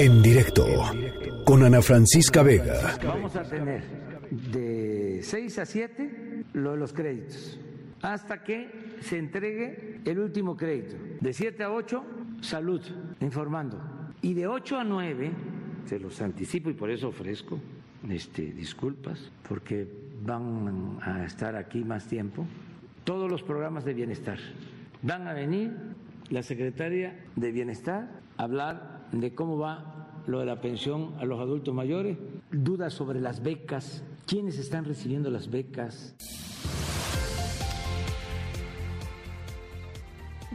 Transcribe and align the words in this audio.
En 0.00 0.22
directo 0.22 0.64
con 1.44 1.64
Ana 1.64 1.82
Francisca 1.82 2.44
Vega. 2.44 2.96
Vamos 3.04 3.34
a 3.34 3.42
tener 3.42 3.82
de 4.30 5.18
6 5.24 5.58
a 5.58 5.66
7 5.66 6.44
lo 6.52 6.70
de 6.70 6.76
los 6.76 6.92
créditos 6.92 7.58
hasta 8.00 8.44
que 8.44 8.70
se 9.00 9.18
entregue 9.18 10.00
el 10.04 10.20
último 10.20 10.56
crédito. 10.56 10.94
De 11.20 11.32
7 11.32 11.64
a 11.64 11.72
8, 11.72 12.04
salud, 12.42 12.80
informando. 13.18 13.82
Y 14.22 14.34
de 14.34 14.46
8 14.46 14.78
a 14.78 14.84
9, 14.84 15.32
se 15.86 15.98
los 15.98 16.22
anticipo 16.22 16.70
y 16.70 16.74
por 16.74 16.90
eso 16.90 17.08
ofrezco 17.08 17.58
este, 18.08 18.52
disculpas, 18.52 19.32
porque 19.48 19.88
van 20.22 21.00
a 21.02 21.24
estar 21.24 21.56
aquí 21.56 21.82
más 21.82 22.06
tiempo, 22.06 22.46
todos 23.02 23.28
los 23.28 23.42
programas 23.42 23.84
de 23.84 23.94
bienestar. 23.94 24.38
Van 25.02 25.26
a 25.26 25.32
venir 25.32 25.72
la 26.30 26.44
secretaria 26.44 27.18
de 27.34 27.50
Bienestar 27.50 28.08
a 28.36 28.44
hablar 28.44 28.97
de 29.12 29.34
cómo 29.34 29.58
va 29.58 30.22
lo 30.26 30.40
de 30.40 30.46
la 30.46 30.60
pensión 30.60 31.14
a 31.18 31.24
los 31.24 31.40
adultos 31.40 31.74
mayores, 31.74 32.18
dudas 32.50 32.92
sobre 32.92 33.20
las 33.20 33.42
becas, 33.42 34.02
quiénes 34.26 34.58
están 34.58 34.84
recibiendo 34.84 35.30
las 35.30 35.50
becas. 35.50 36.14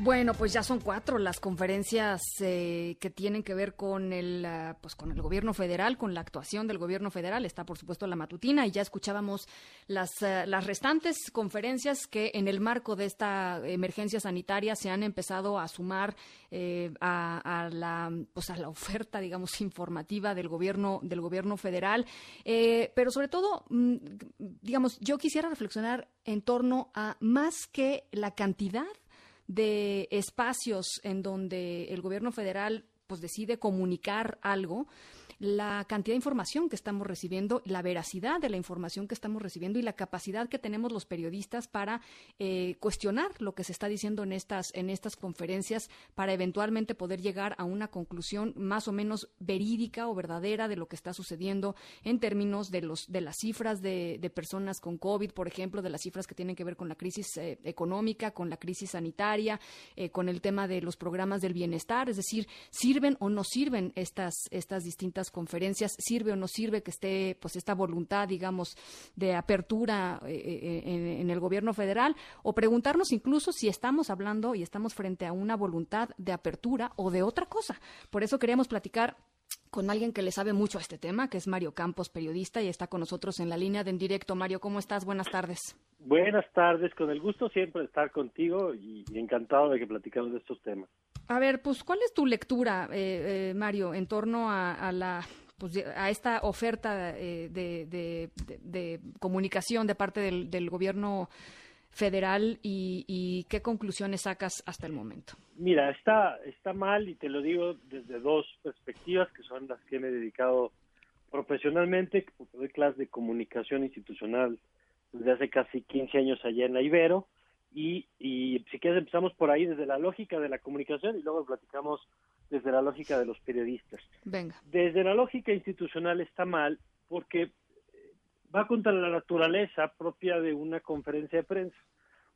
Bueno, 0.03 0.33
pues 0.33 0.51
ya 0.51 0.63
son 0.63 0.81
cuatro 0.81 1.17
las 1.17 1.39
conferencias 1.39 2.21
eh, 2.41 2.97
que 2.99 3.09
tienen 3.09 3.41
que 3.41 3.53
ver 3.53 3.75
con 3.75 4.11
el, 4.11 4.43
ah, 4.43 4.77
pues 4.81 4.95
con 4.95 5.13
el 5.13 5.21
gobierno 5.21 5.53
federal, 5.53 5.97
con 5.97 6.13
la 6.13 6.19
actuación 6.19 6.67
del 6.67 6.77
gobierno 6.77 7.09
federal. 7.09 7.45
Está, 7.45 7.65
por 7.65 7.77
supuesto, 7.77 8.05
la 8.05 8.17
matutina 8.17 8.67
y 8.67 8.71
ya 8.71 8.81
escuchábamos 8.81 9.47
las, 9.87 10.21
ah, 10.21 10.45
las 10.45 10.67
restantes 10.67 11.31
conferencias 11.31 12.05
que 12.05 12.31
en 12.33 12.49
el 12.49 12.59
marco 12.59 12.97
de 12.97 13.05
esta 13.05 13.65
emergencia 13.65 14.19
sanitaria 14.19 14.75
se 14.75 14.89
han 14.89 15.03
empezado 15.03 15.57
a 15.57 15.69
sumar 15.69 16.17
eh, 16.51 16.91
a, 16.99 17.69
la, 17.71 18.11
pues 18.33 18.49
a 18.49 18.57
la 18.57 18.67
oferta, 18.67 19.21
digamos, 19.21 19.61
informativa 19.61 20.35
del 20.35 20.49
gobierno, 20.49 20.99
del 21.01 21.21
gobierno 21.21 21.55
federal. 21.55 22.05
Eh, 22.43 22.91
pero 22.93 23.09
sobre 23.09 23.29
todo, 23.29 23.63
mm, 23.69 23.95
digamos, 24.37 24.99
yo 24.99 25.17
quisiera 25.17 25.47
reflexionar 25.47 26.09
en 26.25 26.41
torno 26.41 26.91
a 26.93 27.15
más 27.21 27.67
que 27.71 28.09
la 28.11 28.31
cantidad 28.31 28.83
de 29.47 30.07
espacios 30.11 30.99
en 31.03 31.21
donde 31.21 31.85
el 31.85 32.01
gobierno 32.01 32.31
federal 32.31 32.85
pues 33.07 33.21
decide 33.21 33.59
comunicar 33.59 34.39
algo, 34.41 34.87
la 35.43 35.83
cantidad 35.89 36.13
de 36.13 36.19
información 36.19 36.69
que 36.69 36.77
estamos 36.77 37.05
recibiendo, 37.05 37.61
la 37.65 37.81
veracidad 37.81 38.39
de 38.39 38.47
la 38.47 38.55
información 38.55 39.09
que 39.09 39.13
estamos 39.13 39.41
recibiendo 39.41 39.77
y 39.77 39.81
la 39.81 39.91
capacidad 39.91 40.47
que 40.47 40.57
tenemos 40.57 40.93
los 40.93 41.05
periodistas 41.05 41.67
para 41.67 41.99
eh, 42.39 42.77
cuestionar 42.79 43.29
lo 43.41 43.53
que 43.53 43.65
se 43.65 43.73
está 43.73 43.89
diciendo 43.89 44.23
en 44.23 44.31
estas, 44.31 44.73
en 44.73 44.89
estas 44.89 45.17
conferencias 45.17 45.89
para 46.15 46.31
eventualmente 46.31 46.95
poder 46.95 47.21
llegar 47.21 47.55
a 47.57 47.65
una 47.65 47.89
conclusión 47.89 48.53
más 48.55 48.87
o 48.87 48.93
menos 48.93 49.27
verídica 49.39 50.07
o 50.07 50.15
verdadera 50.15 50.69
de 50.69 50.77
lo 50.77 50.87
que 50.87 50.95
está 50.95 51.13
sucediendo 51.13 51.75
en 52.05 52.21
términos 52.21 52.71
de, 52.71 52.81
los, 52.81 53.11
de 53.11 53.19
las 53.19 53.35
cifras 53.35 53.81
de, 53.81 54.31
personas 54.33 54.79
con 54.79 54.97
COVID, 54.97 55.31
por 55.31 55.49
ejemplo, 55.49 55.81
de 55.81 55.89
las 55.89 56.03
cifras 56.03 56.25
que 56.25 56.35
tienen 56.35 56.55
que 56.55 56.63
ver 56.63 56.77
con 56.77 56.87
la 56.87 56.95
crisis 56.95 57.35
eh, 57.35 57.59
económica, 57.65 58.31
con 58.31 58.49
la 58.49 58.55
crisis 58.55 58.91
sanitaria, 58.91 59.59
eh, 59.97 60.09
con 60.09 60.29
el 60.29 60.39
tema 60.39 60.69
de 60.69 60.79
los 60.79 60.95
programas 60.95 61.41
del 61.41 61.51
bienestar, 61.51 62.09
es 62.09 62.15
decir, 62.15 62.47
sirven 62.69 63.17
o 63.19 63.27
no 63.27 63.43
sirven 63.43 63.91
estas, 63.95 64.35
estas 64.49 64.85
distintas 64.85 65.31
conferencias, 65.33 65.95
sirve 65.97 66.31
o 66.31 66.37
no 66.37 66.47
sirve 66.47 66.83
que 66.83 66.91
esté 66.91 67.35
pues 67.41 67.57
esta 67.57 67.73
voluntad, 67.73 68.29
digamos, 68.29 68.77
de 69.15 69.35
apertura 69.35 70.21
eh, 70.25 70.31
eh, 70.85 71.19
en, 71.19 71.29
el 71.29 71.39
gobierno 71.39 71.73
federal, 71.73 72.15
o 72.43 72.53
preguntarnos 72.53 73.11
incluso 73.11 73.51
si 73.51 73.67
estamos 73.67 74.09
hablando 74.09 74.55
y 74.55 74.63
estamos 74.63 74.93
frente 74.93 75.25
a 75.25 75.33
una 75.33 75.57
voluntad 75.57 76.09
de 76.17 76.31
apertura 76.31 76.93
o 76.95 77.11
de 77.11 77.23
otra 77.23 77.47
cosa. 77.47 77.81
Por 78.09 78.23
eso 78.23 78.39
queríamos 78.39 78.67
platicar 78.67 79.17
con 79.69 79.89
alguien 79.89 80.13
que 80.13 80.21
le 80.21 80.31
sabe 80.31 80.53
mucho 80.53 80.77
a 80.77 80.81
este 80.81 80.97
tema, 80.97 81.29
que 81.29 81.37
es 81.37 81.47
Mario 81.47 81.73
Campos, 81.73 82.09
periodista, 82.09 82.61
y 82.61 82.67
está 82.67 82.87
con 82.87 82.99
nosotros 82.99 83.39
en 83.39 83.49
la 83.49 83.57
línea 83.57 83.83
de 83.83 83.89
en 83.89 83.97
directo. 83.97 84.35
Mario, 84.35 84.59
¿cómo 84.59 84.79
estás? 84.79 85.05
Buenas 85.05 85.29
tardes. 85.29 85.75
Buenas 85.99 86.45
tardes, 86.53 86.93
con 86.95 87.09
el 87.09 87.19
gusto 87.19 87.49
siempre 87.49 87.81
de 87.81 87.87
estar 87.87 88.11
contigo 88.11 88.73
y, 88.73 89.05
encantado 89.13 89.69
de 89.69 89.79
que 89.79 89.87
platicamos 89.87 90.33
de 90.33 90.39
estos 90.39 90.61
temas. 90.61 90.89
A 91.27 91.39
ver, 91.39 91.61
pues, 91.61 91.83
¿cuál 91.83 91.99
es 92.05 92.13
tu 92.13 92.25
lectura, 92.25 92.89
eh, 92.91 93.51
eh, 93.51 93.53
Mario, 93.55 93.93
en 93.93 94.07
torno 94.07 94.51
a, 94.51 94.91
la 94.91 95.21
pues, 95.57 95.77
a 95.95 96.09
esta 96.09 96.41
oferta 96.43 97.17
eh, 97.17 97.49
de, 97.49 98.99
comunicación 99.19 99.87
de 99.87 99.95
parte 99.95 100.19
del, 100.19 100.69
gobierno 100.69 101.29
federal 101.93 102.59
y, 102.61 103.45
qué 103.49 103.61
conclusiones 103.61 104.21
sacas 104.21 104.63
hasta 104.65 104.87
el 104.87 104.93
momento? 104.93 105.33
Mira, 105.55 105.91
está, 105.91 106.37
está 106.45 106.73
mal 106.73 107.07
y 107.07 107.15
te 107.15 107.29
lo 107.29 107.41
digo 107.41 107.75
desde 107.89 108.19
dos 108.19 108.45
perspectivas 108.63 109.31
que 109.31 109.43
son 109.43 109.67
las 109.67 109.79
que 109.85 109.99
me 109.99 110.07
he 110.07 110.11
dedicado 110.11 110.71
profesionalmente, 111.31 112.25
porque 112.37 112.57
doy 112.57 112.69
clases 112.69 112.97
de 112.97 113.07
comunicación 113.07 113.83
institucional 113.83 114.57
desde 115.11 115.31
hace 115.31 115.49
casi 115.49 115.81
15 115.81 116.17
años 116.17 116.39
allá 116.43 116.65
en 116.65 116.73
la 116.73 116.81
Ibero 116.81 117.27
y, 117.73 118.07
y 118.19 118.65
si 118.71 118.79
quieres 118.79 118.99
empezamos 118.99 119.33
por 119.33 119.51
ahí 119.51 119.65
desde 119.65 119.85
la 119.85 119.97
lógica 119.97 120.39
de 120.39 120.49
la 120.49 120.59
comunicación 120.59 121.17
y 121.17 121.21
luego 121.21 121.45
platicamos 121.45 122.01
desde 122.49 122.71
la 122.71 122.81
lógica 122.81 123.17
de 123.19 123.25
los 123.25 123.39
periodistas. 123.39 124.01
Venga. 124.25 124.55
Desde 124.65 125.03
la 125.03 125.13
lógica 125.13 125.51
institucional 125.51 126.21
está 126.21 126.45
mal 126.45 126.79
porque 127.07 127.51
va 128.53 128.67
contra 128.67 128.91
la 128.91 129.09
naturaleza 129.09 129.93
propia 129.97 130.39
de 130.39 130.53
una 130.53 130.79
conferencia 130.79 131.39
de 131.39 131.43
prensa. 131.43 131.77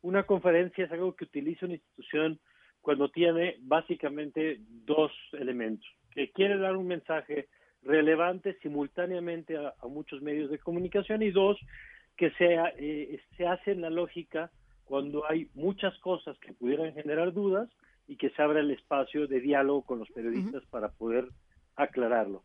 Una 0.01 0.23
conferencia 0.23 0.85
es 0.85 0.91
algo 0.91 1.15
que 1.15 1.25
utiliza 1.25 1.65
una 1.65 1.75
institución 1.75 2.39
cuando 2.81 3.09
tiene 3.09 3.57
básicamente 3.61 4.61
dos 4.85 5.11
elementos, 5.33 5.87
que 6.11 6.31
quiere 6.31 6.57
dar 6.57 6.77
un 6.77 6.87
mensaje 6.87 7.49
relevante 7.83 8.57
simultáneamente 8.61 9.57
a, 9.57 9.73
muchos 9.87 10.21
medios 10.21 10.49
de 10.49 10.59
comunicación 10.59 11.21
y 11.21 11.31
dos, 11.31 11.57
que 12.15 12.31
sea, 12.31 12.73
eh, 12.77 13.19
se 13.35 13.45
hace 13.45 13.71
en 13.71 13.81
la 13.81 13.89
lógica 13.89 14.51
cuando 14.85 15.29
hay 15.29 15.49
muchas 15.53 15.97
cosas 15.99 16.37
que 16.39 16.53
pudieran 16.53 16.93
generar 16.93 17.33
dudas 17.33 17.69
y 18.07 18.15
que 18.15 18.29
se 18.29 18.41
abra 18.41 18.61
el 18.61 18.71
espacio 18.71 19.27
de 19.27 19.41
diálogo 19.41 19.83
con 19.83 19.99
los 19.99 20.09
periodistas 20.11 20.63
para 20.67 20.89
poder 20.89 21.27
aclararlo. 21.75 22.43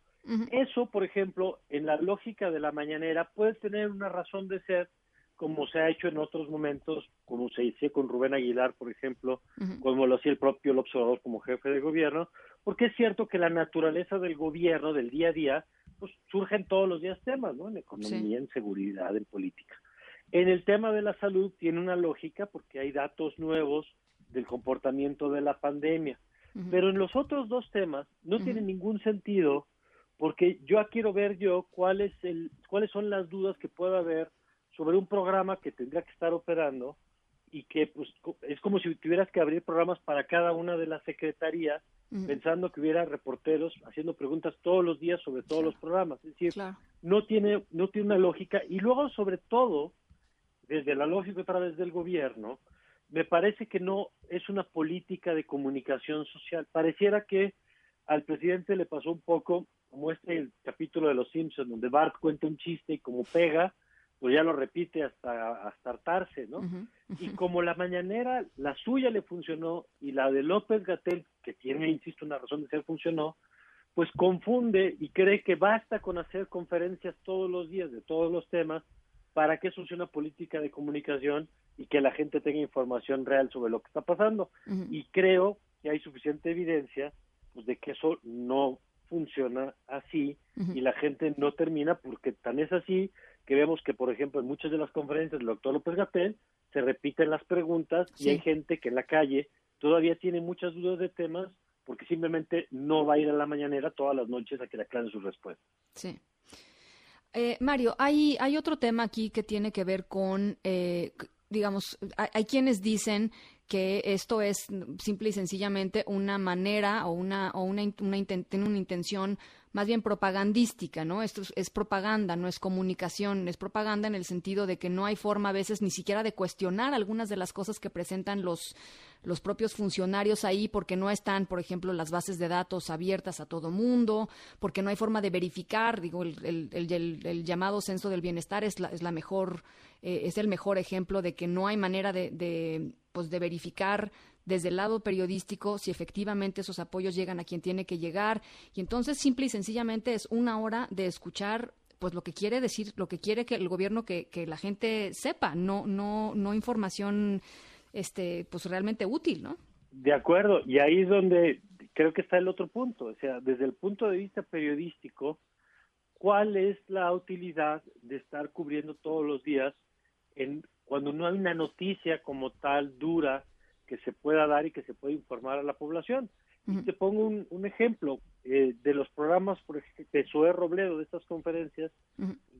Eso, 0.53 0.87
por 0.87 1.05
ejemplo, 1.05 1.59
en 1.69 1.87
la 1.87 1.97
lógica 1.97 2.50
de 2.50 2.60
la 2.60 2.72
mañanera 2.72 3.31
puede 3.34 3.55
tener 3.55 3.91
una 3.91 4.09
razón 4.09 4.47
de 4.49 4.60
ser, 4.62 4.88
como 5.37 5.66
se 5.66 5.81
ha 5.81 5.88
hecho 5.88 6.06
en 6.06 6.19
otros 6.19 6.49
momentos, 6.49 7.10
como 7.25 7.49
se 7.50 7.65
hizo 7.65 7.91
con 7.91 8.09
Rubén 8.09 8.34
Aguilar, 8.34 8.75
por 8.75 8.91
ejemplo, 8.91 9.41
como 9.81 10.06
lo 10.06 10.16
hacía 10.16 10.33
el 10.33 10.38
propio 10.38 10.72
el 10.72 10.78
observador 10.78 11.21
como 11.22 11.41
jefe 11.41 11.71
de 11.71 11.81
gobierno, 11.81 12.28
porque 12.62 12.87
es 12.87 12.97
cierto 12.97 13.27
que 13.27 13.38
la 13.38 13.50
naturaleza 13.50 14.19
del 14.19 14.37
gobierno, 14.37 14.93
del 14.93 15.10
día 15.10 15.28
a 15.28 15.33
día, 15.33 15.65
pues 15.99 16.12
surgen 16.31 16.66
todos 16.66 16.89
los 16.89 17.00
días 17.00 17.21
temas, 17.25 17.56
¿no? 17.56 17.69
En 17.69 17.77
economía, 17.77 18.39
en 18.39 18.49
seguridad, 18.49 19.16
en 19.16 19.25
política. 19.25 19.75
En 20.31 20.49
el 20.49 20.65
tema 20.65 20.93
de 20.93 21.03
la 21.03 21.15
salud 21.19 21.53
tiene 21.59 21.81
una 21.81 21.97
lógica 21.97 22.47
porque 22.47 22.78
hay 22.78 22.93
datos 22.93 23.39
nuevos 23.39 23.87
del 24.31 24.47
comportamiento 24.47 25.31
de 25.31 25.41
la 25.41 25.59
pandemia. 25.59 26.19
Pero 26.71 26.91
en 26.91 26.99
los 26.99 27.16
otros 27.16 27.49
dos 27.49 27.71
temas 27.71 28.06
no 28.25 28.39
tiene 28.39 28.60
ningún 28.60 29.00
sentido 29.00 29.66
porque 30.22 30.60
yo 30.65 30.78
quiero 30.88 31.12
ver 31.12 31.37
yo 31.37 31.66
cuál 31.72 32.00
es 32.00 32.12
el, 32.22 32.53
cuáles 32.69 32.93
son 32.93 33.10
las 33.10 33.28
dudas 33.28 33.59
que 33.59 33.66
pueda 33.66 33.99
haber 33.99 34.31
sobre 34.77 34.97
un 34.97 35.09
programa 35.09 35.56
que 35.56 35.72
tendría 35.72 36.03
que 36.03 36.12
estar 36.12 36.33
operando 36.33 36.97
y 37.50 37.65
que 37.65 37.88
pues 37.88 38.09
es 38.43 38.60
como 38.60 38.78
si 38.78 38.94
tuvieras 38.94 39.28
que 39.33 39.41
abrir 39.41 39.62
programas 39.62 39.99
para 39.99 40.22
cada 40.28 40.53
una 40.53 40.77
de 40.77 40.87
las 40.87 41.03
secretarías 41.03 41.83
pensando 42.25 42.71
que 42.71 42.81
hubiera 42.81 43.05
reporteros 43.05 43.75
haciendo 43.84 44.15
preguntas 44.15 44.55
todos 44.62 44.84
los 44.84 45.00
días 45.00 45.21
sobre 45.22 45.43
todos 45.43 45.65
los 45.65 45.75
programas. 45.75 46.21
Es 46.25 46.39
decir 46.39 46.54
no 47.03 47.25
tiene 47.25 47.65
no 47.72 47.89
tiene 47.89 48.06
una 48.06 48.19
lógica 48.19 48.62
y 48.69 48.78
luego 48.78 49.09
sobre 49.09 49.39
todo 49.39 49.93
desde 50.69 50.94
la 50.94 51.06
lógica 51.06 51.41
a 51.41 51.47
través 51.47 51.77
del 51.77 51.91
gobierno 51.91 52.60
me 53.09 53.25
parece 53.25 53.66
que 53.66 53.81
no 53.81 54.10
es 54.28 54.49
una 54.49 54.62
política 54.62 55.34
de 55.34 55.43
comunicación 55.43 56.27
social. 56.27 56.69
Pareciera 56.71 57.25
que 57.25 57.54
al 58.06 58.22
presidente 58.22 58.77
le 58.77 58.87
pasó 58.87 59.10
un 59.10 59.21
poco 59.21 59.66
como 59.92 60.10
este 60.10 60.39
el 60.39 60.53
capítulo 60.62 61.09
de 61.09 61.15
Los 61.15 61.30
Simpsons, 61.30 61.68
donde 61.68 61.91
Bart 61.91 62.15
cuenta 62.18 62.47
un 62.47 62.56
chiste 62.56 62.94
y 62.94 62.98
como 62.98 63.24
pega, 63.24 63.74
pues 64.18 64.34
ya 64.34 64.42
lo 64.42 64.54
repite 64.54 65.03
hasta, 65.03 65.68
hasta 65.68 65.91
hartarse, 65.91 66.47
¿no? 66.47 66.62
Y 67.21 67.28
como 67.34 67.60
la 67.60 67.74
mañanera, 67.74 68.42
la 68.56 68.74
suya 68.77 69.10
le 69.10 69.21
funcionó 69.21 69.84
y 70.00 70.12
la 70.12 70.30
de 70.30 70.42
López 70.42 70.83
Gatel, 70.83 71.27
que 71.42 71.53
tiene, 71.53 71.91
insisto, 71.91 72.24
una 72.24 72.39
razón 72.39 72.62
de 72.62 72.68
ser, 72.68 72.84
funcionó, 72.84 73.36
pues 73.92 74.10
confunde 74.12 74.97
y 74.98 75.10
cree 75.10 75.42
que 75.42 75.56
basta 75.56 75.98
con 75.98 76.16
hacer 76.16 76.48
conferencias 76.48 77.15
todos 77.22 77.50
los 77.50 77.68
días 77.68 77.92
de 77.92 78.00
todos 78.00 78.33
los 78.33 78.48
temas 78.48 78.83
para 79.34 79.59
que 79.59 79.68
eso 79.68 79.84
sea 79.84 79.97
una 79.97 80.06
política 80.06 80.59
de 80.62 80.71
comunicación 80.71 81.48
y 81.77 81.84
que 81.84 82.00
la 82.00 82.12
gente 82.12 82.41
tenga 82.41 82.60
información 82.60 83.27
real 83.27 83.50
sobre 83.50 83.71
lo 83.71 83.80
que 83.80 83.88
está 83.88 84.00
pasando. 84.00 84.48
Y 84.91 85.04
creo 85.10 85.59
que 85.83 85.91
hay 85.91 86.00
suficiente 86.00 86.50
evidencia 86.50 87.12
pues, 87.53 87.66
de 87.66 87.77
que 87.77 87.91
eso 87.91 88.18
no 88.22 88.78
funciona 89.12 89.74
así 89.88 90.38
y 90.74 90.80
la 90.80 90.94
gente 90.94 91.34
no 91.36 91.53
termina 91.53 91.97
porque 91.97 92.32
tan 92.32 92.59
es 92.59 92.72
así 92.72 93.10
que 93.44 93.54
vemos 93.54 93.82
que, 93.84 93.92
por 93.92 94.10
ejemplo, 94.10 94.41
en 94.41 94.47
muchas 94.47 94.70
de 94.70 94.78
las 94.78 94.91
conferencias 94.91 95.38
del 95.38 95.48
doctor 95.48 95.74
López 95.74 95.97
Gatel 95.97 96.36
se 96.72 96.80
repiten 96.80 97.28
las 97.28 97.44
preguntas 97.44 98.09
y 98.18 98.30
hay 98.30 98.38
gente 98.38 98.78
que 98.78 98.88
en 98.88 98.94
la 98.94 99.03
calle 99.03 99.50
todavía 99.80 100.16
tiene 100.16 100.41
muchas 100.41 100.72
dudas 100.72 100.98
de 100.98 101.10
temas 101.10 101.48
porque 101.84 102.06
simplemente 102.06 102.68
no 102.70 103.04
va 103.04 103.14
a 103.14 103.18
ir 103.18 103.28
a 103.28 103.34
la 103.34 103.44
mañanera 103.44 103.91
todas 103.91 104.16
las 104.16 104.28
noches 104.28 104.59
a 104.62 104.66
que 104.66 104.78
le 104.78 104.84
aclaren 104.84 105.10
sus 105.10 105.22
respuestas. 105.22 105.66
Sí. 105.94 106.18
Eh, 107.34 107.59
Mario, 107.60 107.94
hay, 107.98 108.38
hay 108.41 108.56
otro 108.56 108.78
tema 108.78 109.03
aquí 109.03 109.28
que 109.28 109.42
tiene 109.42 109.72
que 109.72 109.84
ver 109.84 110.06
con, 110.06 110.56
eh, 110.64 111.12
digamos, 111.50 111.98
hay, 112.16 112.44
quienes 112.47 112.80
dicen 112.80 113.30
que 113.72 114.03
esto 114.04 114.42
es 114.42 114.66
simple 114.98 115.30
y 115.30 115.33
sencillamente 115.33 116.04
una 116.07 116.36
manera 116.36 117.07
o 117.07 117.13
una, 117.13 117.53
o 117.53 117.63
una, 117.63 117.83
una, 118.03 118.22
tiene 118.22 118.66
una 118.66 118.77
intención 118.77 119.39
más 119.72 119.86
bien 119.86 120.03
propagandística, 120.03 121.07
¿no? 121.07 121.22
Esto 121.22 121.41
es, 121.57 121.71
propaganda, 121.71 122.36
no 122.36 122.48
es 122.48 122.59
comunicación, 122.59 123.48
es 123.48 123.57
propaganda 123.57 124.09
en 124.09 124.15
el 124.15 124.27
sentido 124.27 124.66
de 124.66 124.78
que 124.78 124.91
no 124.91 125.07
hay 125.07 125.16
forma 125.16 125.48
a 125.48 125.53
veces 125.53 125.80
ni 125.80 125.91
siquiera 125.91 126.22
de 126.22 126.34
cuestionar 126.34 126.92
algunas 126.92 127.30
de 127.30 127.36
las 127.36 127.54
cosas 127.54 127.80
que 127.80 127.89
presentan 127.89 128.42
los, 128.42 128.77
los 129.22 129.41
propios 129.41 129.72
funcionarios 129.72 130.45
ahí 130.45 130.69
porque 130.69 130.97
no 130.97 131.10
están, 131.10 131.47
por 131.47 131.59
ejemplo, 131.59 131.95
las 131.95 132.10
bases 132.10 132.39
de 132.39 132.48
datos 132.48 132.91
abiertas 132.91 133.41
a 133.41 133.47
todo 133.47 133.71
mundo, 133.71 134.28
porque 134.59 134.83
no 134.83 134.91
hay 134.91 134.97
forma 134.97 135.22
de 135.22 135.30
verificar, 135.30 136.03
digo, 136.03 136.24
el, 136.24 136.69
el, 136.71 137.45
llamado 137.45 137.80
censo 137.80 138.10
del 138.10 138.21
bienestar 138.21 138.65
es 138.65 138.80
la, 138.80 138.89
es 138.89 139.03
la 139.03 139.13
mejor, 139.13 139.65
eh, 140.03 140.24
es 140.24 140.36
el 140.36 140.47
mejor 140.47 140.77
ejemplo 140.77 141.22
de 141.22 141.34
que 141.34 141.47
no 141.47 141.66
hay 141.66 141.78
manera 141.78 142.13
de, 142.13 142.30
de, 142.30 142.92
pues, 143.12 143.30
de 143.30 143.38
verificar 143.38 144.10
desde 144.44 144.68
el 144.68 144.76
lado 144.76 145.00
periodístico 145.00 145.78
si 145.78 145.91
efectivamente 145.91 146.62
esos 146.62 146.78
apoyos 146.78 147.14
llegan 147.14 147.38
a 147.41 147.44
quien 147.44 147.60
tiene 147.60 147.84
que 147.84 147.98
llegar. 147.98 148.42
Y 148.74 148.80
entonces, 148.80 149.18
simple 149.18 149.47
y 149.47 149.48
sencillamente 149.48 150.14
es 150.14 150.26
una 150.30 150.59
hora 150.59 150.88
de 150.91 151.06
escuchar 151.06 151.74
pues 151.98 152.14
lo 152.14 152.22
que 152.22 152.32
quiere 152.32 152.60
decir, 152.60 152.92
lo 152.97 153.06
que 153.06 153.20
quiere 153.20 153.47
que 153.47 153.54
el 153.54 153.68
gobierno 153.68 154.04
que, 154.04 154.24
que 154.24 154.44
la 154.44 154.56
gente 154.56 155.14
sepa, 155.14 155.54
no, 155.54 155.86
no, 155.86 156.32
no 156.34 156.53
información 156.53 157.41
este, 157.92 158.44
pues 158.50 158.66
realmente 158.66 159.06
útil, 159.06 159.44
¿no? 159.44 159.56
De 159.92 160.12
acuerdo, 160.12 160.62
y 160.66 160.80
ahí 160.80 161.03
es 161.03 161.09
donde 161.09 161.60
creo 161.92 162.12
que 162.12 162.22
está 162.22 162.38
el 162.38 162.48
otro 162.48 162.66
punto, 162.66 163.04
o 163.04 163.14
sea, 163.16 163.41
desde 163.41 163.64
el 163.64 163.74
punto 163.74 164.09
de 164.09 164.16
vista 164.16 164.42
periodístico, 164.42 165.38
¿cuál 166.14 166.56
es 166.56 166.78
la 166.88 167.12
utilidad 167.12 167.82
de 168.03 168.16
estar 168.16 168.50
cubriendo 168.50 168.94
todos 168.94 169.24
los 169.24 169.42
días 169.44 169.74
en 170.34 170.64
cuando 170.84 171.13
no 171.13 171.27
hay 171.27 171.34
una 171.34 171.55
noticia 171.55 172.23
como 172.23 172.51
tal 172.51 172.99
dura 172.99 173.45
que 173.87 173.99
se 173.99 174.13
pueda 174.13 174.47
dar 174.47 174.67
y 174.67 174.71
que 174.71 174.83
se 174.83 174.95
pueda 174.95 175.15
informar 175.15 175.59
a 175.59 175.63
la 175.63 175.75
población. 175.75 176.31
Y 176.67 176.83
te 176.83 176.93
pongo 176.93 177.27
un, 177.27 177.67
ejemplo 177.67 178.21
eh, 178.45 178.75
de 178.83 178.95
los 178.95 179.09
programas, 179.11 179.61
por 179.63 179.79
ejemplo, 179.79 180.07
de 180.13 180.25
Zoé 180.31 180.53
Robledo, 180.53 180.97
de 180.97 181.03
estas 181.03 181.25
conferencias. 181.25 181.91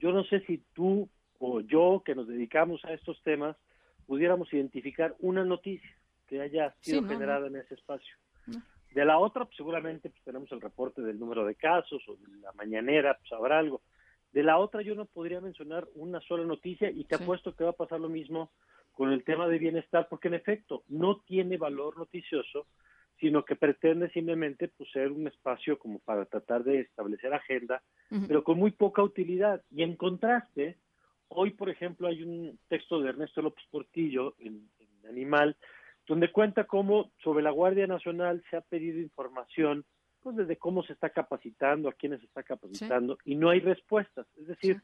Yo 0.01 0.11
no 0.11 0.25
sé 0.25 0.41
si 0.41 0.59
tú 0.73 1.09
o 1.39 1.61
yo, 1.61 2.03
que 2.05 2.15
nos 2.15 2.27
dedicamos 2.27 2.85
a 2.85 2.93
estos 2.93 3.21
temas, 3.23 3.57
pudiéramos 4.07 4.53
identificar 4.53 5.15
una 5.21 5.45
noticia 5.45 5.91
que 6.27 6.41
haya 6.41 6.75
sido 6.81 7.07
generada 7.07 7.47
en 7.47 7.57
ese 7.57 7.75
espacio. 7.75 8.15
De 8.95 9.05
la 9.05 9.19
otra, 9.19 9.45
pues, 9.45 9.57
seguramente 9.57 10.11
pues, 10.11 10.23
tenemos 10.25 10.51
el 10.53 10.61
reporte 10.61 11.03
del 11.03 11.19
número 11.19 11.45
de 11.45 11.55
casos 11.55 12.03
o 12.09 12.15
de 12.15 12.41
la 12.41 12.53
mañanera, 12.53 13.19
pues 13.19 13.33
habrá 13.33 13.59
algo. 13.59 13.83
De 14.33 14.43
la 14.43 14.59
otra 14.59 14.83
yo 14.83 14.95
no 14.95 15.05
podría 15.05 15.41
mencionar 15.41 15.87
una 15.95 16.21
sola 16.21 16.45
noticia 16.45 16.91
y 16.91 17.05
te 17.05 17.17
apuesto 17.17 17.55
que 17.55 17.65
va 17.65 17.71
a 17.71 17.75
pasar 17.75 18.01
lo 18.01 18.09
mismo 18.09 18.51
con 18.93 19.13
el 19.13 19.25
tema 19.25 19.49
de 19.49 19.59
bienestar, 19.59 20.07
porque 20.09 20.29
en 20.29 20.35
efecto 20.35 20.85
no 20.89 21.21
tiene 21.21 21.57
valor 21.57 21.99
noticioso, 21.99 22.67
sino 23.21 23.45
que 23.45 23.57
pretende 23.57 24.11
simplemente 24.11 24.69
pues, 24.69 24.91
ser 24.91 25.13
un 25.13 25.27
espacio 25.27 25.79
como 25.79 25.99
para 26.01 26.25
tratar 26.25 26.65
de 26.65 26.81
establecer 26.81 27.33
agenda, 27.33 27.83
pero 28.27 28.43
con 28.43 28.59
muy 28.59 28.73
poca 28.73 29.03
utilidad. 29.03 29.63
Y 29.71 29.83
en 29.83 29.97
contraste, 29.97 30.77
hoy, 31.29 31.51
por 31.51 31.71
ejemplo, 31.71 32.09
hay 32.09 32.23
un 32.23 32.59
texto 32.69 33.01
de 33.01 33.11
Ernesto 33.11 33.41
López 33.41 33.65
Portillo 33.71 34.35
en, 34.39 34.69
Animal, 35.09 35.57
donde 36.07 36.31
cuenta 36.31 36.65
cómo 36.65 37.11
sobre 37.23 37.43
la 37.43 37.51
Guardia 37.51 37.87
Nacional 37.87 38.43
se 38.51 38.57
ha 38.57 38.61
pedido 38.61 39.01
información, 39.01 39.85
pues 40.23 40.37
desde 40.37 40.57
cómo 40.57 40.83
se 40.83 40.93
está 40.93 41.11
capacitando, 41.11 41.89
a 41.89 41.93
quiénes 41.93 42.21
se 42.21 42.27
está 42.27 42.43
capacitando, 42.43 43.19
y 43.25 43.35
no 43.35 43.51
hay 43.51 43.61
respuestas. 43.61 44.27
Es 44.39 44.47
decir, 44.47 44.81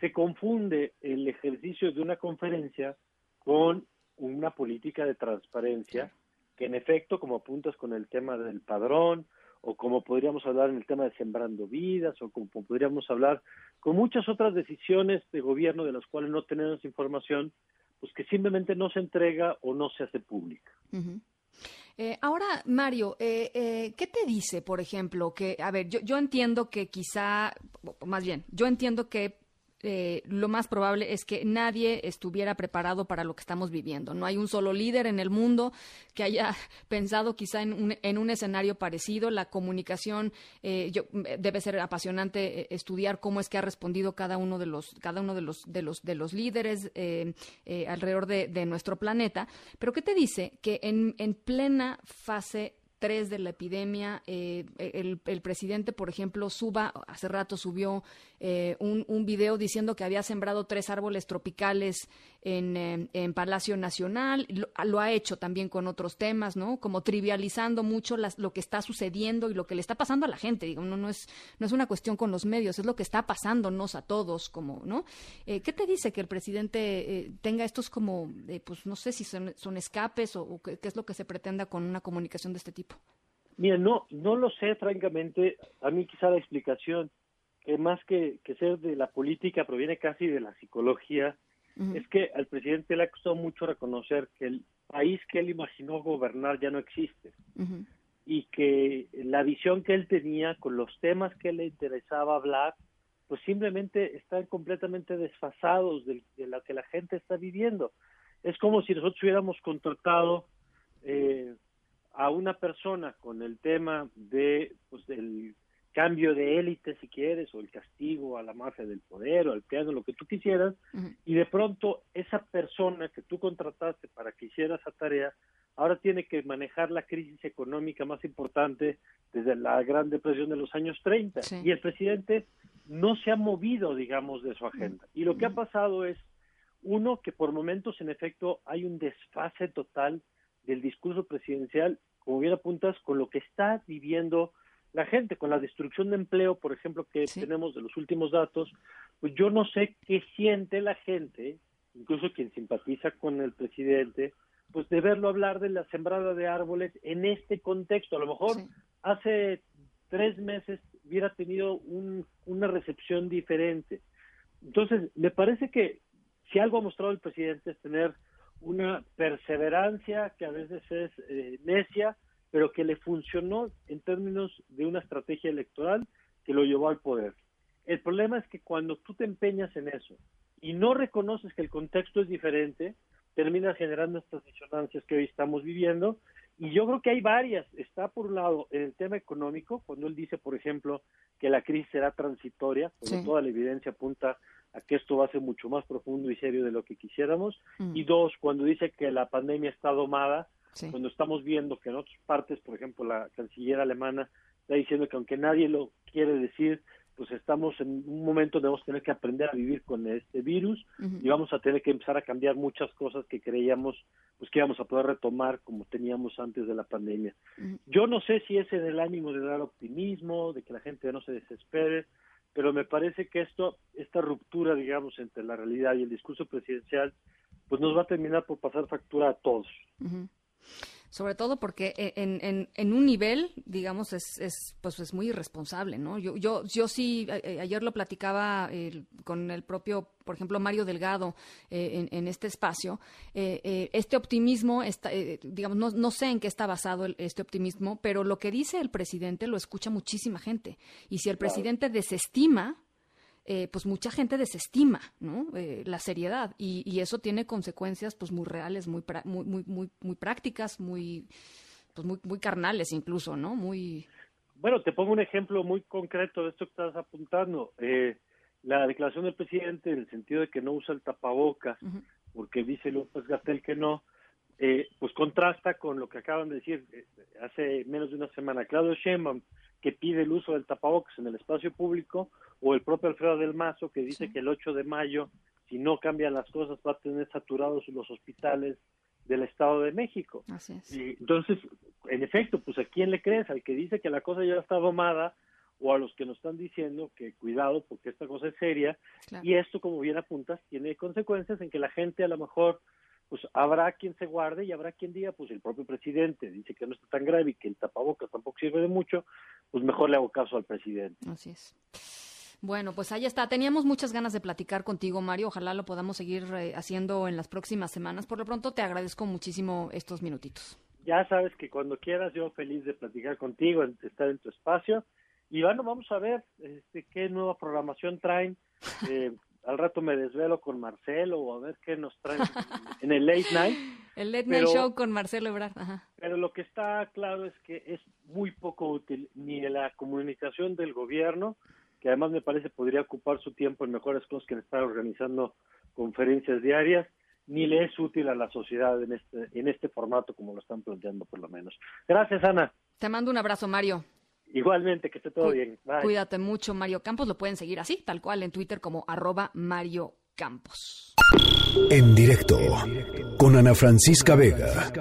se 0.00 0.12
confunde 0.12 0.92
el 1.00 1.26
ejercicio 1.26 1.92
de 1.92 2.00
una 2.00 2.16
conferencia 2.16 2.96
con 3.38 3.86
una 4.16 4.50
política 4.50 5.04
de 5.04 5.14
transparencia 5.14 6.12
que 6.56 6.66
en 6.66 6.74
efecto, 6.74 7.18
como 7.18 7.36
apuntas 7.36 7.76
con 7.76 7.92
el 7.92 8.06
tema 8.08 8.36
del 8.36 8.60
padrón, 8.60 9.26
o 9.60 9.74
como 9.76 10.02
podríamos 10.02 10.44
hablar 10.46 10.70
en 10.70 10.76
el 10.76 10.86
tema 10.86 11.04
de 11.04 11.12
sembrando 11.12 11.66
vidas, 11.66 12.20
o 12.20 12.30
como 12.30 12.46
podríamos 12.46 13.10
hablar 13.10 13.42
con 13.80 13.96
muchas 13.96 14.28
otras 14.28 14.54
decisiones 14.54 15.22
de 15.32 15.40
gobierno 15.40 15.84
de 15.84 15.92
las 15.92 16.06
cuales 16.06 16.30
no 16.30 16.42
tenemos 16.42 16.84
información, 16.84 17.52
pues 17.98 18.12
que 18.12 18.24
simplemente 18.24 18.76
no 18.76 18.90
se 18.90 19.00
entrega 19.00 19.56
o 19.62 19.74
no 19.74 19.88
se 19.90 20.04
hace 20.04 20.20
pública. 20.20 20.72
Eh, 21.96 22.18
ahora, 22.22 22.62
Mario, 22.66 23.16
eh, 23.20 23.50
eh, 23.54 23.94
¿qué 23.96 24.08
te 24.08 24.26
dice, 24.26 24.62
por 24.62 24.80
ejemplo, 24.80 25.32
que, 25.32 25.56
a 25.60 25.70
ver, 25.70 25.88
yo, 25.88 26.00
yo 26.00 26.18
entiendo 26.18 26.68
que 26.68 26.88
quizá, 26.88 27.54
más 28.04 28.24
bien, 28.24 28.44
yo 28.48 28.66
entiendo 28.66 29.08
que 29.08 29.43
eh, 29.86 30.22
lo 30.24 30.48
más 30.48 30.66
probable 30.66 31.12
es 31.12 31.26
que 31.26 31.44
nadie 31.44 32.00
estuviera 32.04 32.54
preparado 32.54 33.04
para 33.04 33.22
lo 33.22 33.36
que 33.36 33.42
estamos 33.42 33.70
viviendo. 33.70 34.14
No 34.14 34.24
hay 34.24 34.38
un 34.38 34.48
solo 34.48 34.72
líder 34.72 35.06
en 35.06 35.20
el 35.20 35.28
mundo 35.28 35.74
que 36.14 36.22
haya 36.22 36.56
pensado 36.88 37.36
quizá 37.36 37.60
en 37.60 37.74
un, 37.74 37.98
en 38.00 38.16
un 38.16 38.30
escenario 38.30 38.76
parecido. 38.76 39.30
La 39.30 39.44
comunicación 39.50 40.32
eh, 40.62 40.90
debe 41.38 41.60
ser 41.60 41.78
apasionante 41.80 42.60
eh, 42.60 42.66
estudiar 42.70 43.20
cómo 43.20 43.40
es 43.40 43.50
que 43.50 43.58
ha 43.58 43.60
respondido 43.60 44.14
cada 44.14 44.38
uno 44.38 44.58
de 44.58 44.66
los 44.66 44.94
cada 45.00 45.20
uno 45.20 45.34
de 45.34 45.42
los 45.42 45.70
de 45.70 45.82
los 45.82 46.02
de 46.02 46.14
los 46.14 46.32
líderes 46.32 46.90
alrededor 47.86 48.26
de, 48.26 48.48
de, 48.48 48.64
nuestro 48.64 48.96
planeta. 48.96 49.48
Pero 49.78 49.92
qué 49.92 50.00
te 50.00 50.14
dice 50.14 50.54
que 50.62 50.80
en, 50.82 51.14
en 51.18 51.34
plena 51.34 51.98
fase 52.04 52.74
de 53.04 53.38
la 53.38 53.50
epidemia. 53.50 54.22
Eh, 54.26 54.64
el, 54.78 55.18
presidente, 55.42 55.92
por 55.92 56.08
ejemplo, 56.08 56.48
suba, 56.48 56.90
hace 57.06 57.28
rato 57.28 57.58
subió 57.58 58.02
eh, 58.40 58.76
un, 58.80 59.04
un, 59.08 59.26
video 59.26 59.58
diciendo 59.58 59.94
que 59.94 60.04
había 60.04 60.22
sembrado 60.22 60.64
tres 60.64 60.88
árboles 60.88 61.26
tropicales 61.26 62.08
en, 62.44 62.76
eh, 62.76 63.08
en 63.12 63.34
Palacio 63.34 63.76
Nacional. 63.76 64.46
Lo, 64.48 65.00
ha 65.00 65.10
hecho 65.10 65.36
también 65.36 65.68
con 65.68 65.86
otros 65.86 66.16
temas, 66.16 66.56
¿no? 66.56 66.78
Como 66.78 67.02
trivializando 67.02 67.82
mucho 67.82 68.16
las, 68.16 68.38
lo 68.38 68.52
que 68.52 68.60
está 68.60 68.82
sucediendo 68.82 69.50
y 69.50 69.54
lo 69.54 69.66
que 69.66 69.74
le 69.74 69.80
está 69.80 69.96
pasando 69.96 70.26
a 70.26 70.28
la 70.28 70.36
gente. 70.36 70.66
Digo, 70.66 70.82
no, 70.82 70.96
no, 70.96 71.08
es, 71.08 71.26
no 71.58 71.66
es 71.66 71.72
una 71.72 71.86
cuestión 71.86 72.16
con 72.16 72.30
los 72.30 72.44
medios, 72.44 72.78
es 72.78 72.86
lo 72.86 72.94
que 72.94 73.02
está 73.02 73.26
pasándonos 73.26 73.94
a 73.94 74.02
todos, 74.02 74.48
como, 74.48 74.82
¿no? 74.84 75.04
¿Qué 75.44 75.60
te 75.60 75.86
dice 75.86 76.12
que 76.12 76.20
el 76.20 76.28
presidente 76.28 77.32
tenga 77.40 77.64
estos 77.64 77.90
como, 77.90 78.32
pues 78.64 78.86
no 78.86 78.96
sé 78.96 79.12
si 79.12 79.24
son, 79.24 79.52
son 79.56 79.76
escapes 79.76 80.36
o, 80.36 80.42
o 80.42 80.62
qué 80.62 80.78
es 80.82 80.96
lo 80.96 81.04
que 81.04 81.14
se 81.14 81.24
pretenda 81.24 81.66
con 81.66 81.82
una 81.84 82.00
comunicación 82.00 82.52
de 82.52 82.58
este 82.58 82.72
tipo? 82.72 82.96
Mira, 83.56 83.78
no, 83.78 84.06
no 84.10 84.36
lo 84.36 84.50
sé, 84.50 84.74
francamente. 84.74 85.56
A 85.80 85.90
mí 85.90 86.06
quizá 86.06 86.30
la 86.30 86.38
explicación, 86.38 87.10
que 87.60 87.78
más 87.78 88.02
que, 88.04 88.38
que 88.44 88.54
ser 88.56 88.78
de 88.78 88.96
la 88.96 89.08
política, 89.08 89.64
proviene 89.64 89.96
casi 89.96 90.26
de 90.26 90.40
la 90.40 90.54
psicología, 90.54 91.36
es 91.76 92.06
que 92.08 92.30
al 92.34 92.46
presidente 92.46 92.96
le 92.96 93.04
ha 93.04 93.10
costado 93.10 93.34
mucho 93.34 93.66
reconocer 93.66 94.28
que 94.38 94.46
el 94.46 94.64
país 94.86 95.20
que 95.28 95.40
él 95.40 95.50
imaginó 95.50 96.02
gobernar 96.02 96.60
ya 96.60 96.70
no 96.70 96.78
existe. 96.78 97.32
Y 98.26 98.44
que 98.44 99.08
la 99.12 99.42
visión 99.42 99.82
que 99.82 99.94
él 99.94 100.06
tenía 100.06 100.54
con 100.56 100.76
los 100.76 100.90
temas 101.00 101.34
que 101.36 101.52
le 101.52 101.66
interesaba 101.66 102.36
hablar, 102.36 102.74
pues 103.26 103.40
simplemente 103.42 104.16
están 104.16 104.46
completamente 104.46 105.16
desfasados 105.16 106.06
de, 106.06 106.22
de 106.36 106.46
lo 106.46 106.62
que 106.62 106.74
la 106.74 106.84
gente 106.84 107.16
está 107.16 107.36
viviendo. 107.36 107.92
Es 108.42 108.56
como 108.58 108.82
si 108.82 108.94
nosotros 108.94 109.22
hubiéramos 109.22 109.60
contratado 109.62 110.46
eh, 111.02 111.54
a 112.14 112.30
una 112.30 112.54
persona 112.54 113.14
con 113.20 113.42
el 113.42 113.58
tema 113.58 114.08
de 114.14 114.76
pues 114.88 115.08
el 115.08 115.54
cambio 115.94 116.34
de 116.34 116.58
élite 116.58 116.96
si 116.96 117.08
quieres 117.08 117.54
o 117.54 117.60
el 117.60 117.70
castigo 117.70 118.36
a 118.36 118.42
la 118.42 118.52
mafia 118.52 118.84
del 118.84 119.00
poder 119.00 119.48
o 119.48 119.52
al 119.52 119.62
piano 119.62 119.92
lo 119.92 120.02
que 120.02 120.12
tú 120.12 120.26
quisieras 120.26 120.74
y 121.24 121.34
de 121.34 121.46
pronto 121.46 122.02
esa 122.12 122.40
persona 122.40 123.08
que 123.08 123.22
tú 123.22 123.38
contrataste 123.38 124.08
para 124.08 124.32
que 124.32 124.46
hiciera 124.46 124.74
esa 124.74 124.90
tarea 124.90 125.32
ahora 125.76 125.96
tiene 125.96 126.24
que 126.24 126.42
manejar 126.42 126.90
la 126.90 127.02
crisis 127.02 127.42
económica 127.44 128.04
más 128.04 128.24
importante 128.24 128.98
desde 129.32 129.54
la 129.54 129.82
Gran 129.84 130.10
Depresión 130.10 130.50
de 130.50 130.56
los 130.56 130.74
años 130.74 130.98
30 131.04 131.40
y 131.62 131.70
el 131.70 131.78
presidente 131.78 132.46
no 132.86 133.14
se 133.16 133.30
ha 133.30 133.36
movido 133.36 133.94
digamos 133.94 134.42
de 134.42 134.54
su 134.56 134.66
agenda. 134.66 135.06
Y 135.14 135.24
lo 135.24 135.38
que 135.38 135.46
ha 135.46 135.50
pasado 135.50 136.04
es 136.04 136.18
uno 136.82 137.20
que 137.22 137.30
por 137.30 137.52
momentos 137.52 138.00
en 138.00 138.10
efecto 138.10 138.60
hay 138.66 138.84
un 138.84 138.98
desfase 138.98 139.68
total 139.68 140.22
del 140.64 140.82
discurso 140.82 141.24
presidencial, 141.24 142.00
como 142.18 142.40
bien 142.40 142.52
apuntas, 142.52 142.96
con 143.04 143.18
lo 143.18 143.28
que 143.28 143.38
está 143.38 143.82
viviendo 143.86 144.52
la 144.94 145.04
gente, 145.06 145.36
con 145.36 145.50
la 145.50 145.58
destrucción 145.58 146.10
de 146.10 146.16
empleo, 146.16 146.54
por 146.54 146.72
ejemplo, 146.72 147.04
que 147.12 147.24
tenemos 147.26 147.74
de 147.74 147.82
los 147.82 147.96
últimos 147.96 148.30
datos, 148.30 148.70
pues 149.20 149.34
yo 149.34 149.50
no 149.50 149.64
sé 149.66 149.96
qué 150.06 150.22
siente 150.36 150.80
la 150.80 150.94
gente, 150.94 151.58
incluso 151.94 152.32
quien 152.32 152.52
simpatiza 152.52 153.10
con 153.10 153.40
el 153.40 153.52
presidente, 153.52 154.32
pues 154.72 154.88
de 154.88 155.00
verlo 155.00 155.28
hablar 155.28 155.58
de 155.58 155.70
la 155.70 155.84
sembrada 155.86 156.32
de 156.34 156.46
árboles 156.46 156.92
en 157.02 157.24
este 157.24 157.58
contexto. 157.58 158.16
A 158.16 158.20
lo 158.20 158.28
mejor 158.28 158.56
hace 159.02 159.62
tres 160.10 160.38
meses 160.38 160.80
hubiera 161.04 161.34
tenido 161.34 161.80
una 162.46 162.68
recepción 162.68 163.28
diferente. 163.28 164.00
Entonces, 164.62 165.10
me 165.16 165.32
parece 165.32 165.70
que 165.70 165.98
si 166.52 166.60
algo 166.60 166.78
ha 166.78 166.82
mostrado 166.82 167.10
el 167.10 167.18
presidente 167.18 167.72
es 167.72 167.80
tener 167.80 168.14
una 168.60 169.02
perseverancia 169.16 170.32
que 170.38 170.46
a 170.46 170.52
veces 170.52 170.82
es 170.90 171.10
eh, 171.28 171.58
necia, 171.64 172.16
pero 172.54 172.70
que 172.70 172.84
le 172.84 172.94
funcionó 172.94 173.72
en 173.88 173.98
términos 173.98 174.62
de 174.68 174.86
una 174.86 175.00
estrategia 175.00 175.50
electoral 175.50 176.06
que 176.44 176.54
lo 176.54 176.62
llevó 176.62 176.88
al 176.88 177.00
poder. 177.00 177.34
El 177.84 177.98
problema 178.00 178.38
es 178.38 178.46
que 178.46 178.60
cuando 178.60 178.94
tú 178.94 179.12
te 179.12 179.24
empeñas 179.24 179.74
en 179.74 179.88
eso 179.88 180.14
y 180.60 180.72
no 180.72 180.94
reconoces 180.94 181.52
que 181.52 181.62
el 181.62 181.68
contexto 181.68 182.20
es 182.20 182.28
diferente, 182.28 182.94
terminas 183.34 183.76
generando 183.76 184.20
estas 184.20 184.44
disonancias 184.44 185.02
que 185.02 185.16
hoy 185.16 185.24
estamos 185.24 185.64
viviendo. 185.64 186.20
Y 186.56 186.70
yo 186.70 186.86
creo 186.86 187.02
que 187.02 187.10
hay 187.10 187.20
varias. 187.20 187.66
Está 187.74 188.06
por 188.06 188.26
un 188.26 188.36
lado 188.36 188.68
en 188.70 188.82
el 188.82 188.94
tema 188.94 189.16
económico, 189.16 189.82
cuando 189.84 190.06
él 190.06 190.14
dice, 190.14 190.38
por 190.38 190.54
ejemplo, 190.54 191.02
que 191.40 191.50
la 191.50 191.62
crisis 191.62 191.90
será 191.90 192.12
transitoria, 192.12 192.92
cuando 193.00 193.24
toda 193.24 193.42
la 193.42 193.48
evidencia 193.48 193.90
apunta 193.90 194.38
a 194.72 194.80
que 194.80 194.94
esto 194.94 195.16
va 195.16 195.24
a 195.24 195.32
ser 195.32 195.40
mucho 195.40 195.68
más 195.68 195.84
profundo 195.86 196.30
y 196.30 196.36
serio 196.36 196.64
de 196.64 196.70
lo 196.70 196.84
que 196.84 196.94
quisiéramos. 196.94 197.60
Mm. 197.80 197.96
Y 197.96 198.04
dos, 198.04 198.32
cuando 198.38 198.62
dice 198.62 198.92
que 198.96 199.10
la 199.10 199.28
pandemia 199.28 199.70
está 199.70 199.90
domada, 199.90 200.46
cuando 200.90 201.08
estamos 201.08 201.44
viendo 201.44 201.78
que 201.78 201.90
en 201.90 201.96
otras 201.96 202.18
partes, 202.26 202.58
por 202.60 202.74
ejemplo, 202.74 203.04
la 203.04 203.28
canciller 203.36 203.80
alemana 203.80 204.28
está 204.62 204.74
diciendo 204.74 205.08
que 205.08 205.16
aunque 205.16 205.36
nadie 205.36 205.68
lo 205.68 205.90
quiere 206.10 206.38
decir, 206.38 206.82
pues 207.16 207.30
estamos 207.30 207.78
en 207.80 208.02
un 208.06 208.24
momento 208.24 208.58
donde 208.58 208.68
vamos 208.68 208.82
a 208.82 208.86
tener 208.86 209.02
que 209.02 209.10
aprender 209.10 209.48
a 209.48 209.54
vivir 209.54 209.82
con 209.82 210.06
este 210.06 210.42
virus 210.42 210.84
y 210.98 211.28
vamos 211.28 211.52
a 211.52 211.60
tener 211.60 211.80
que 211.80 211.92
empezar 211.92 212.16
a 212.16 212.22
cambiar 212.22 212.56
muchas 212.56 212.92
cosas 212.94 213.24
que 213.26 213.40
creíamos 213.40 213.96
pues 214.38 214.50
que 214.50 214.58
íbamos 214.58 214.80
a 214.80 214.84
poder 214.84 215.06
retomar 215.06 215.60
como 215.60 215.84
teníamos 215.84 216.38
antes 216.40 216.66
de 216.66 216.74
la 216.74 216.82
pandemia. 216.82 217.34
Yo 217.86 218.06
no 218.08 218.20
sé 218.20 218.40
si 218.48 218.58
es 218.58 218.72
en 218.72 218.84
el 218.84 218.98
ánimo 218.98 219.32
de 219.32 219.46
dar 219.46 219.60
optimismo, 219.60 220.52
de 220.52 220.62
que 220.62 220.72
la 220.72 220.80
gente 220.80 221.12
no 221.12 221.20
se 221.20 221.32
desespere, 221.32 222.06
pero 222.52 222.72
me 222.72 222.84
parece 222.84 223.28
que 223.28 223.42
esto 223.42 223.78
esta 223.94 224.20
ruptura, 224.20 224.74
digamos, 224.74 225.18
entre 225.18 225.44
la 225.44 225.54
realidad 225.56 225.94
y 225.94 226.02
el 226.02 226.10
discurso 226.10 226.46
presidencial 226.46 227.12
pues 227.68 227.80
nos 227.80 227.96
va 227.96 228.02
a 228.02 228.06
terminar 228.06 228.44
por 228.44 228.58
pasar 228.58 228.86
factura 228.88 229.30
a 229.30 229.34
todos 229.34 229.66
sobre 231.14 231.36
todo 231.36 231.60
porque 231.60 231.94
e, 231.96 232.12
en, 232.16 232.40
en, 232.42 232.68
en 232.74 232.92
un 232.92 233.06
nivel, 233.06 233.52
digamos, 233.66 234.12
es, 234.12 234.36
es, 234.40 234.74
pues, 234.80 234.98
es 234.98 235.14
muy 235.14 235.28
irresponsable, 235.28 235.96
¿no? 235.96 236.18
Yo, 236.18 236.36
yo, 236.36 236.64
yo 236.64 236.88
sí, 236.88 237.28
ayer 237.30 237.84
lo 237.84 237.92
platicaba 237.92 238.68
con 239.22 239.52
el 239.52 239.62
propio, 239.62 240.08
por 240.24 240.34
ejemplo, 240.34 240.58
Mario 240.58 240.84
Delgado 240.84 241.36
eh, 241.70 242.08
en, 242.10 242.26
este 242.26 242.48
espacio, 242.48 242.98
eh, 243.32 243.60
eh, 243.62 243.90
este 243.92 244.16
optimismo, 244.16 244.82
está, 244.82 245.10
digamos, 245.40 245.76
no, 245.76 245.90
no, 245.92 246.10
sé 246.10 246.26
en 246.26 246.40
qué 246.40 246.48
está 246.48 246.66
basado 246.66 247.06
este 247.16 247.42
optimismo, 247.42 248.00
pero 248.02 248.24
lo 248.24 248.40
que 248.40 248.50
dice 248.50 248.80
el 248.80 248.90
presidente 248.90 249.46
lo 249.46 249.56
escucha 249.56 249.90
muchísima 249.90 250.40
gente. 250.40 250.78
Y 251.08 251.18
si 251.18 251.30
el 251.30 251.38
presidente 251.38 251.90
desestima 251.90 252.83
eh, 253.46 253.68
pues 253.68 253.84
mucha 253.84 254.10
gente 254.10 254.38
desestima 254.38 255.00
¿no? 255.20 255.46
Eh, 255.54 255.82
la 255.86 255.98
seriedad 255.98 256.54
y, 256.56 256.82
y, 256.86 257.00
eso 257.00 257.18
tiene 257.18 257.46
consecuencias 257.46 258.14
pues 258.14 258.32
muy 258.32 258.46
reales, 258.46 258.88
muy, 258.88 259.02
muy, 259.24 259.44
muy, 259.44 259.64
muy, 259.66 259.90
muy 260.00 260.16
prácticas, 260.16 260.80
muy, 260.80 261.26
pues 261.94 262.06
muy, 262.06 262.18
muy 262.22 262.38
carnales 262.38 262.92
incluso, 262.92 263.36
¿no? 263.36 263.54
Muy... 263.54 264.06
Bueno, 264.56 264.80
te 264.82 264.92
pongo 264.92 265.12
un 265.12 265.20
ejemplo 265.20 265.62
muy 265.62 265.82
concreto 265.82 266.42
de 266.42 266.50
esto 266.50 266.64
que 266.64 266.70
estás 266.70 266.96
apuntando. 266.96 267.72
Eh, 267.78 268.16
la 268.62 268.86
declaración 268.86 269.24
del 269.24 269.34
presidente 269.34 269.90
en 269.90 269.98
el 269.98 270.10
sentido 270.10 270.40
de 270.40 270.48
que 270.48 270.62
no 270.62 270.72
usa 270.72 270.94
el 270.94 271.02
tapabocas, 271.02 271.78
porque 272.32 272.64
dice 272.64 272.90
López 272.90 273.26
Gatel 273.26 273.62
que 273.62 273.76
no, 273.76 274.02
eh, 274.58 274.88
pues 274.98 275.12
contrasta 275.12 275.74
con 275.74 275.98
lo 275.98 276.08
que 276.08 276.18
acaban 276.18 276.48
de 276.48 276.56
decir 276.56 276.86
hace 277.42 277.84
menos 277.84 278.10
de 278.10 278.16
una 278.16 278.28
semana. 278.28 278.64
Claudio 278.64 278.94
Sheinbaum, 278.94 279.42
que 279.84 279.92
pide 279.92 280.22
el 280.22 280.32
uso 280.32 280.54
del 280.54 280.64
tapabocas 280.64 281.12
en 281.18 281.26
el 281.26 281.34
espacio 281.34 281.70
público, 281.70 282.30
o 282.62 282.72
el 282.72 282.80
propio 282.80 283.10
Alfredo 283.10 283.36
del 283.36 283.52
Mazo 283.52 283.90
que 283.90 284.00
dice 284.00 284.32
que 284.32 284.38
el 284.38 284.48
8 284.48 284.72
de 284.72 284.82
mayo, 284.82 285.28
si 285.68 285.76
no 285.76 285.98
cambian 285.98 286.32
las 286.32 286.50
cosas, 286.50 286.78
va 286.86 286.92
a 286.92 286.98
tener 287.00 287.28
saturados 287.30 287.86
los 287.88 288.10
hospitales 288.10 288.78
del 289.26 289.42
Estado 289.42 289.82
de 289.82 289.92
México. 289.92 290.42
Y 290.90 291.10
entonces, 291.20 291.58
en 292.08 292.22
efecto, 292.22 292.60
pues 292.60 292.78
a 292.78 292.86
quién 292.86 293.10
le 293.10 293.20
crees, 293.20 293.50
al 293.50 293.62
que 293.62 293.74
dice 293.74 294.00
que 294.00 294.08
la 294.08 294.22
cosa 294.22 294.42
ya 294.42 294.54
está 294.54 294.76
domada 294.76 295.34
o 295.80 295.92
a 295.92 295.98
los 295.98 296.14
que 296.14 296.24
nos 296.24 296.38
están 296.38 296.56
diciendo 296.56 297.10
que 297.14 297.34
cuidado 297.34 297.84
porque 297.86 298.08
esta 298.08 298.26
cosa 298.26 298.48
es 298.48 298.56
seria 298.56 298.96
y 299.42 299.52
esto, 299.52 299.80
como 299.80 300.00
bien 300.00 300.16
apuntas, 300.16 300.60
tiene 300.70 300.96
consecuencias 300.96 301.60
en 301.60 301.68
que 301.68 301.78
la 301.78 301.90
gente 301.90 302.24
a 302.24 302.28
lo 302.28 302.38
mejor 302.38 302.80
pues 303.34 303.48
habrá 303.52 303.90
quien 303.90 304.14
se 304.14 304.26
guarde 304.26 304.64
y 304.64 304.70
habrá 304.70 304.92
quien 304.92 305.12
diga, 305.12 305.32
pues 305.32 305.50
el 305.50 305.60
propio 305.60 305.84
presidente 305.84 306.48
dice 306.52 306.72
que 306.72 306.86
no 306.86 306.94
está 306.94 307.08
tan 307.08 307.24
grave 307.24 307.50
y 307.50 307.54
que 307.54 307.66
el 307.66 307.74
tapabocas 307.74 308.30
tampoco 308.30 308.56
sirve 308.60 308.80
de 308.80 308.86
mucho, 308.86 309.24
pues 309.72 309.82
mejor 309.82 310.08
le 310.08 310.14
hago 310.14 310.28
caso 310.28 310.56
al 310.56 310.62
presidente. 310.62 311.16
Así 311.28 311.50
es. 311.50 311.74
Bueno, 312.60 312.92
pues 312.92 313.10
ahí 313.10 313.26
está. 313.26 313.48
Teníamos 313.48 313.84
muchas 313.84 314.12
ganas 314.12 314.32
de 314.32 314.40
platicar 314.40 314.84
contigo, 314.84 315.20
Mario. 315.20 315.48
Ojalá 315.48 315.74
lo 315.74 315.84
podamos 315.84 316.16
seguir 316.16 316.44
eh, 316.54 316.76
haciendo 316.76 317.26
en 317.26 317.36
las 317.36 317.48
próximas 317.48 317.90
semanas. 317.90 318.24
Por 318.24 318.38
lo 318.38 318.44
pronto, 318.44 318.70
te 318.70 318.82
agradezco 318.82 319.26
muchísimo 319.26 319.88
estos 319.92 320.22
minutitos. 320.22 320.78
Ya 321.04 321.26
sabes 321.26 321.56
que 321.56 321.68
cuando 321.68 321.96
quieras, 321.96 322.32
yo 322.34 322.50
feliz 322.50 322.84
de 322.84 322.94
platicar 322.94 323.36
contigo, 323.36 323.84
de 323.84 324.06
estar 324.06 324.28
en 324.28 324.38
tu 324.38 324.50
espacio. 324.50 325.02
Y 325.50 325.62
bueno, 325.62 325.82
vamos 325.82 326.06
a 326.12 326.20
ver 326.20 326.44
este, 326.62 327.02
qué 327.02 327.28
nueva 327.28 327.58
programación 327.58 328.20
traen. 328.20 328.56
Eh, 329.10 329.32
al 329.66 329.78
rato 329.78 330.02
me 330.02 330.16
desvelo 330.16 330.60
con 330.60 330.80
Marcelo 330.80 331.40
o 331.40 331.54
a 331.54 331.60
ver 331.60 331.76
qué 331.84 331.96
nos 331.96 332.16
traen 332.20 332.40
en 333.00 333.12
el 333.12 333.26
late 333.26 333.46
night. 333.52 333.78
El 334.16 334.32
late 334.32 334.46
night 334.46 334.66
show 334.68 334.94
con 334.94 335.10
Marcelo 335.10 335.48
Ebrard. 335.48 335.72
Pero 336.16 336.36
lo 336.36 336.52
que 336.52 336.62
está 336.62 337.10
claro 337.14 337.44
es 337.44 337.54
que 337.64 337.82
es 337.86 338.00
muy 338.26 338.50
poco 338.52 338.88
útil 338.88 339.28
ni 339.34 339.60
la 339.62 339.90
comunicación 339.96 340.76
del 340.76 340.92
gobierno 340.92 341.56
que 342.04 342.10
además 342.10 342.32
me 342.32 342.42
parece 342.42 342.68
podría 342.68 343.00
ocupar 343.00 343.40
su 343.40 343.54
tiempo 343.54 343.86
en 343.86 343.90
mejores 343.90 344.26
cosas 344.26 344.46
que 344.46 344.52
en 344.52 344.60
estar 344.60 344.82
organizando 344.82 345.54
conferencias 345.94 346.60
diarias, 346.60 347.08
ni 347.46 347.66
le 347.66 347.84
es 347.84 347.98
útil 347.98 348.28
a 348.28 348.34
la 348.34 348.50
sociedad 348.50 349.02
en 349.02 349.14
este, 349.14 349.48
en 349.58 349.68
este 349.68 349.88
formato 349.88 350.34
como 350.34 350.52
lo 350.52 350.60
están 350.60 350.82
planteando 350.82 351.24
por 351.24 351.38
lo 351.38 351.48
menos. 351.48 351.74
Gracias, 352.06 352.44
Ana. 352.44 352.70
Te 352.98 353.08
mando 353.08 353.30
un 353.30 353.38
abrazo, 353.38 353.68
Mario. 353.68 354.04
Igualmente, 354.54 355.10
que 355.10 355.18
esté 355.18 355.32
todo 355.32 355.50
bien. 355.50 355.78
Cuídate 356.02 356.38
mucho, 356.38 356.74
Mario 356.74 357.02
Campos. 357.02 357.26
Lo 357.26 357.36
pueden 357.36 357.56
seguir 357.56 357.80
así, 357.80 358.04
tal 358.06 358.20
cual, 358.20 358.44
en 358.44 358.52
Twitter 358.52 358.80
como 358.80 359.04
arroba 359.08 359.50
Mario 359.52 360.14
Campos. 360.36 361.16
En 361.90 362.14
directo, 362.14 362.58
con 363.36 363.56
Ana 363.56 363.74
Francisca 363.74 364.36
Vega. 364.36 364.92